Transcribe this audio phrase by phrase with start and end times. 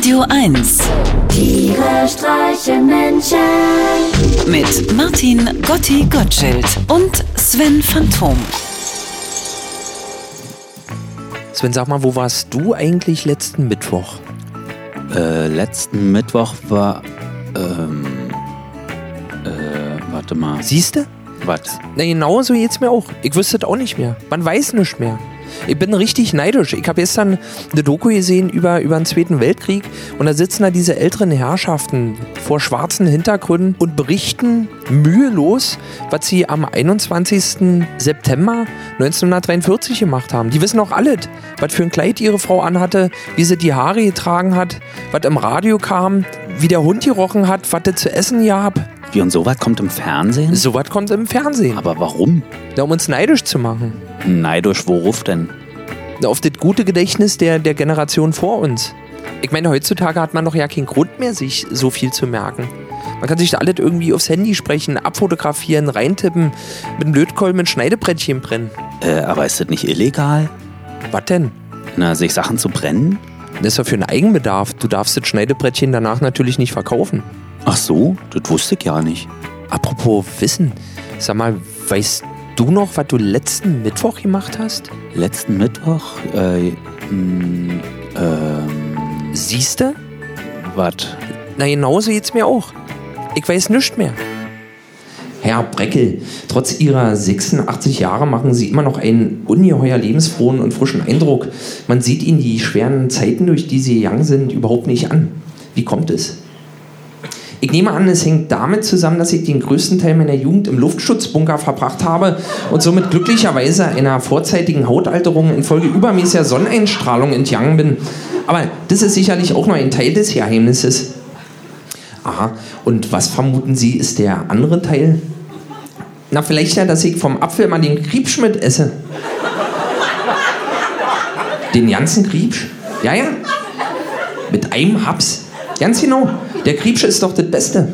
[0.00, 0.78] Radio 1
[1.28, 3.36] Tiere streichen Menschen.
[4.46, 8.34] mit Martin Gotti Gottschild und Sven Phantom.
[11.52, 14.14] Sven, sag mal, wo warst du eigentlich letzten Mittwoch?
[15.14, 17.02] Äh, letzten Mittwoch war.
[17.54, 18.06] Ähm.
[19.44, 20.62] Äh, warte mal.
[20.62, 21.06] Siehste?
[21.44, 21.78] Was?
[21.96, 23.04] Na genau so geht's mir auch.
[23.20, 24.16] Ich wüsste es auch nicht mehr.
[24.30, 25.18] Man weiß nicht mehr.
[25.66, 26.72] Ich bin richtig neidisch.
[26.72, 27.38] Ich habe gestern
[27.72, 29.84] eine Doku gesehen über, über den Zweiten Weltkrieg
[30.18, 35.78] und da sitzen da diese älteren Herrschaften vor schwarzen Hintergründen und berichten mühelos,
[36.10, 37.84] was sie am 21.
[37.98, 38.66] September
[38.98, 40.50] 1943 gemacht haben.
[40.50, 44.04] Die wissen auch alles, was für ein Kleid ihre Frau anhatte, wie sie die Haare
[44.04, 44.80] getragen hat,
[45.12, 46.24] was im Radio kam,
[46.58, 48.80] wie der Hund gerochen hat, was es zu essen gab.
[49.12, 50.54] Wie und sowas kommt im Fernsehen?
[50.54, 51.76] So was kommt im Fernsehen.
[51.76, 52.42] Aber warum?
[52.76, 53.92] Ja, um uns neidisch zu machen.
[54.26, 55.48] Neidisch, worauf denn?
[56.24, 58.94] Auf das gute Gedächtnis der, der Generation vor uns.
[59.42, 62.68] Ich meine, heutzutage hat man doch ja keinen Grund mehr, sich so viel zu merken.
[63.20, 66.52] Man kann sich da alles irgendwie aufs Handy sprechen, abfotografieren, reintippen,
[66.98, 68.70] mit einem Lötkolben mit Schneidebrettchen brennen.
[69.02, 70.48] Äh, aber ist das nicht illegal?
[71.10, 71.50] Was denn?
[71.96, 73.18] Na, sich Sachen zu brennen?
[73.58, 74.74] Das ist doch für einen Eigenbedarf.
[74.74, 77.22] Du darfst das Schneidebrettchen danach natürlich nicht verkaufen.
[77.64, 79.28] Ach so, das wusste ich ja nicht.
[79.68, 80.72] Apropos Wissen,
[81.18, 81.56] sag mal,
[81.88, 82.24] weißt
[82.56, 84.90] du noch, was du letzten Mittwoch gemacht hast?
[85.14, 86.70] Letzten Mittwoch, äh,
[87.10, 87.82] mh,
[88.16, 88.68] ähm,
[89.32, 89.94] Siehste?
[90.74, 90.94] was?
[91.58, 92.72] Na, genauso geht's mir auch.
[93.34, 94.12] Ich weiß nichts mehr.
[95.42, 101.02] Herr Breckel, trotz Ihrer 86 Jahre machen Sie immer noch einen ungeheuer lebensfrohen und frischen
[101.02, 101.48] Eindruck.
[101.88, 105.28] Man sieht Ihnen die schweren Zeiten, durch die Sie gegangen sind, überhaupt nicht an.
[105.74, 106.39] Wie kommt es?
[107.62, 110.78] Ich nehme an, es hängt damit zusammen, dass ich den größten Teil meiner Jugend im
[110.78, 112.38] Luftschutzbunker verbracht habe
[112.70, 117.98] und somit glücklicherweise einer vorzeitigen Hautalterung infolge übermäßiger Sonneneinstrahlung entgangen bin.
[118.46, 121.14] Aber das ist sicherlich auch nur ein Teil des Geheimnisses.
[122.24, 122.52] Aha,
[122.84, 125.20] und was vermuten Sie, ist der andere Teil?
[126.30, 128.92] Na, vielleicht ja, dass ich vom Apfel mal den Kriebsch mit esse.
[131.74, 132.66] Den ganzen Kriebsch?
[133.02, 133.24] Ja, ja.
[134.50, 135.44] Mit einem Haps.
[135.80, 136.28] Ganz genau.
[136.66, 137.88] Der Kriebsch ist doch das Beste.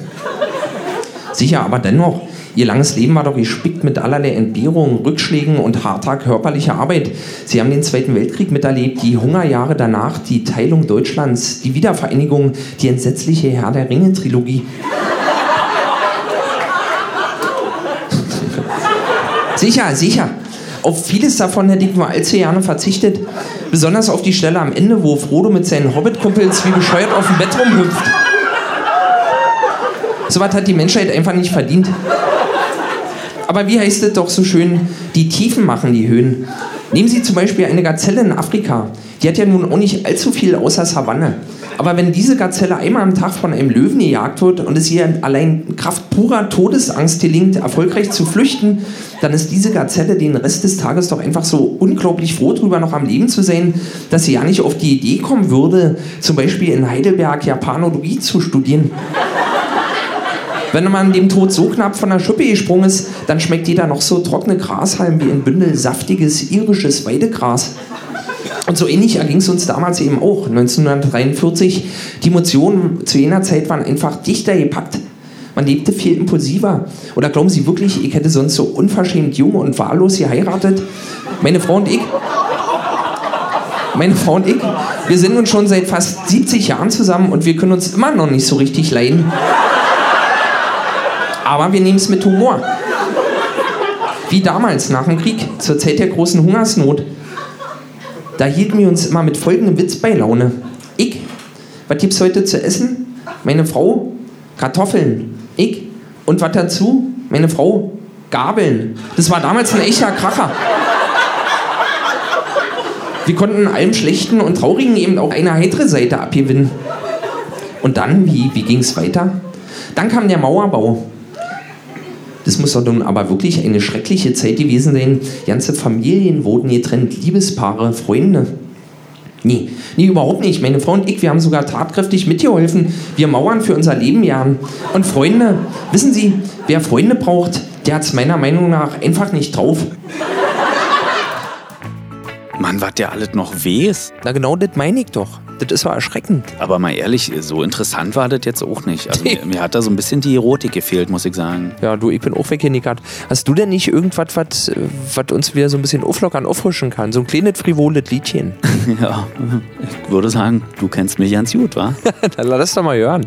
[1.33, 2.23] Sicher, aber dennoch.
[2.57, 7.13] Ihr langes Leben war doch gespickt mit allerlei Entbehrungen, Rückschlägen und harter körperlicher Arbeit.
[7.45, 12.89] Sie haben den Zweiten Weltkrieg miterlebt, die Hungerjahre danach, die Teilung Deutschlands, die Wiedervereinigung, die
[12.89, 14.63] entsetzliche Herr der Ringe-Trilogie.
[19.57, 20.31] sicher, sicher.
[20.87, 23.19] Auf vieles davon hätte ich nur allzu gerne verzichtet.
[23.73, 27.39] Besonders auf die Stelle am Ende, wo Frodo mit seinen Hobbit-Kumpels wie bescheuert auf dem
[27.39, 28.05] Bett rumhüpft.
[30.29, 31.89] So was hat die Menschheit einfach nicht verdient.
[33.49, 34.83] Aber wie heißt es doch so schön,
[35.17, 36.47] die Tiefen machen die Höhen.
[36.93, 38.91] Nehmen Sie zum Beispiel eine Gazelle in Afrika.
[39.21, 41.35] Die hat ja nun auch nicht allzu viel außer Savanne.
[41.79, 45.19] Aber wenn diese Gazelle einmal am Tag von einem Löwen gejagt wird und es ihr
[45.23, 48.79] allein Kraft purer Todesangst gelingt, erfolgreich zu flüchten,
[49.21, 52.93] dann ist diese Gazelle den Rest des Tages doch einfach so unglaublich froh drüber, noch
[52.93, 53.75] am Leben zu sein,
[54.11, 58.41] dass sie ja nicht auf die Idee kommen würde, zum Beispiel in Heidelberg Japanologie zu
[58.41, 58.91] studieren.
[60.73, 64.03] Wenn man dem Tod so knapp von der Schippe gesprungen ist, dann schmeckt jeder noch
[64.03, 67.77] so trockene Grashalm wie ein Bündel saftiges irisches Weidegras.
[68.67, 71.87] Und so ähnlich erging es uns damals eben auch, 1943.
[72.25, 74.99] Die Emotionen zu jener Zeit waren einfach dichter gepackt.
[75.55, 76.87] Man lebte viel impulsiver.
[77.15, 80.83] Oder glauben Sie wirklich, ich hätte sonst so unverschämt jung und wahllos geheiratet?
[81.43, 82.01] Meine Frau und ich,
[83.95, 84.57] meine Frau und ich,
[85.07, 88.31] wir sind nun schon seit fast 70 Jahren zusammen und wir können uns immer noch
[88.31, 89.33] nicht so richtig leiden.
[91.45, 92.61] Aber wir nehmen es mit Humor.
[94.29, 97.05] Wie damals nach dem Krieg, zur Zeit der großen Hungersnot.
[98.39, 100.53] Da hielten wir uns immer mit folgendem Witz bei Laune.
[100.97, 101.21] Ich,
[101.89, 103.21] was gibt's heute zu essen?
[103.45, 104.13] Meine Frau,
[104.59, 105.39] Kartoffeln.
[105.57, 105.83] Ich,
[106.27, 107.11] und was dazu?
[107.31, 107.93] Meine Frau,
[108.31, 108.99] Gabeln.
[109.17, 110.51] Das war damals ein echter Kracher.
[113.25, 116.71] Wir konnten allem Schlechten und Traurigen eben auch eine heitere Seite abgewinnen.
[117.83, 119.41] Und dann, wie, wie ging es weiter?
[119.95, 121.07] Dann kam der Mauerbau.
[122.47, 125.21] Das muss doch nun aber wirklich eine schreckliche Zeit gewesen sein.
[125.47, 128.47] Ganze Familien wurden getrennt, Liebespaare, Freunde.
[129.43, 130.63] Nee, nee, überhaupt nicht.
[130.63, 132.95] Meine Frau und ich, wir haben sogar tatkräftig mitgeholfen.
[133.17, 134.61] Wir mauern für unser Leben jahren.
[134.95, 135.59] Und Freunde,
[135.91, 136.35] wissen Sie,
[136.69, 139.79] wer Freunde braucht, der hat es meiner Meinung nach einfach nicht drauf.
[142.67, 144.13] Mann, was der alles noch weiß.
[144.25, 145.39] Na genau, das meine ich doch.
[145.61, 146.45] Das ist so erschreckend.
[146.59, 149.09] Aber mal ehrlich, so interessant war das jetzt auch nicht.
[149.09, 151.71] Also mir, mir hat da so ein bisschen die Erotik gefehlt, muss ich sagen.
[151.81, 153.01] Ja, du, ich bin auch weggenickert.
[153.31, 157.13] Hast du denn nicht irgendwas, was uns wieder so ein bisschen auflockern, auffrischen kann?
[157.13, 158.55] So ein kleines frivoles Liedchen.
[159.01, 159.27] Ja,
[159.81, 161.95] ich würde sagen, du kennst mich ganz gut, wa?
[162.37, 163.27] Dann lass das doch mal hören.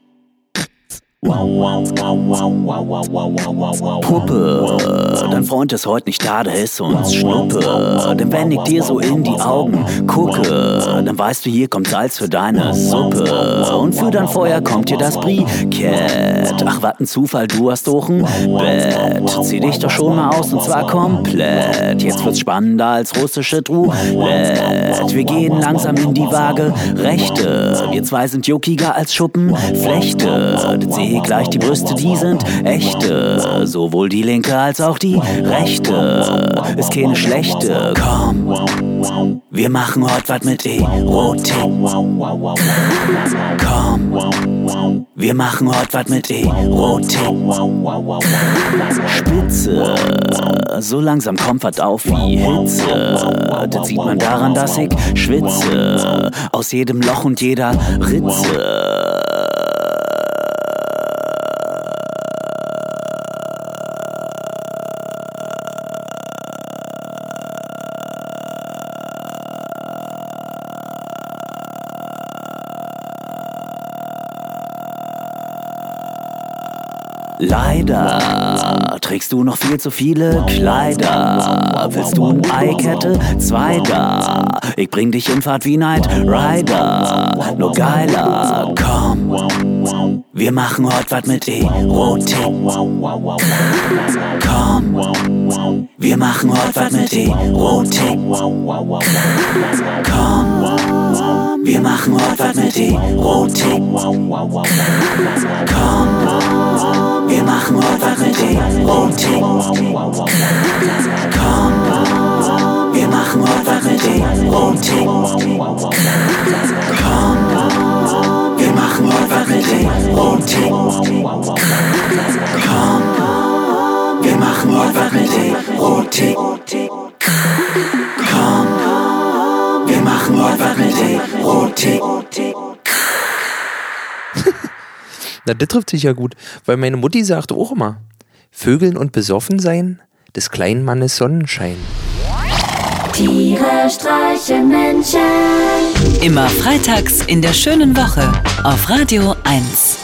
[1.23, 1.37] Puppe,
[5.29, 8.15] dein Freund ist heute nicht da, der ist uns Schnuppe.
[8.19, 12.17] Denn wenn ich dir so in die Augen gucke, dann weißt du, hier kommt Salz
[12.17, 13.71] für deine Suppe.
[13.71, 16.55] Und für dein Feuer kommt dir das Brikett.
[16.65, 18.25] Ach, was ein Zufall, du hast doch ein
[18.57, 19.29] Bett.
[19.43, 22.01] Zieh dich doch schon mal aus und zwar komplett.
[22.01, 25.05] Jetzt wird's spannender als russische Roulette.
[25.09, 27.79] Wir gehen langsam in die Waage Rechte.
[27.91, 30.79] Wir zwei sind juckiger als Schuppenflechte.
[30.79, 33.65] Das ich gleich die Brüste, die sind echte.
[33.65, 36.51] Sowohl die linke als auch die rechte.
[36.77, 37.93] Ist keine schlechte.
[37.99, 41.53] Komm, wir machen heute was mit Erotik.
[43.57, 47.19] Komm, wir machen heute was mit Erotik.
[49.17, 49.95] Spitze,
[50.79, 53.67] so langsam kommt was auf wie Hitze.
[53.69, 56.31] Das sieht man daran, dass ich schwitze.
[56.51, 58.90] Aus jedem Loch und jeder Ritze.
[77.41, 81.89] Leider trägst du noch viel zu viele Kleider.
[81.91, 83.17] Willst du ein Eikette?
[83.39, 84.59] Zwei da.
[84.75, 87.55] Ich bring dich in Fahrt wie Night Rider.
[87.57, 90.23] Nur geiler, komm.
[90.33, 92.37] Wir machen heute was mit Erotik.
[94.47, 95.89] Komm.
[95.97, 98.19] Wir machen heute was mit Erotik.
[100.11, 100.61] Komm.
[101.63, 103.81] Wir machen heute was mit Erotik.
[105.73, 107.20] Komm.
[107.31, 109.41] Wir machen was mit Erotik.
[111.39, 111.73] Komm.
[112.93, 114.05] Wir machen was mit
[114.43, 115.07] Erotik.
[117.01, 117.37] Komm.
[118.57, 119.71] Wir machen was mit
[120.09, 120.71] Erotik.
[122.67, 123.03] Komm.
[124.21, 125.33] Wir machen was mit
[125.73, 126.35] Erotik.
[128.29, 128.67] Komm.
[129.87, 130.99] Wir machen was mit
[131.39, 132.01] Erotik.
[135.45, 136.35] Na, das trifft sich ja gut,
[136.65, 138.01] weil meine Mutti sagte auch immer,
[138.51, 140.01] Vögeln und besoffen sein,
[140.35, 141.77] des kleinen Mannes Sonnenschein.
[143.13, 145.19] Tiere streichen Menschen.
[146.21, 148.31] Immer freitags in der schönen Woche
[148.63, 150.00] auf Radio 1.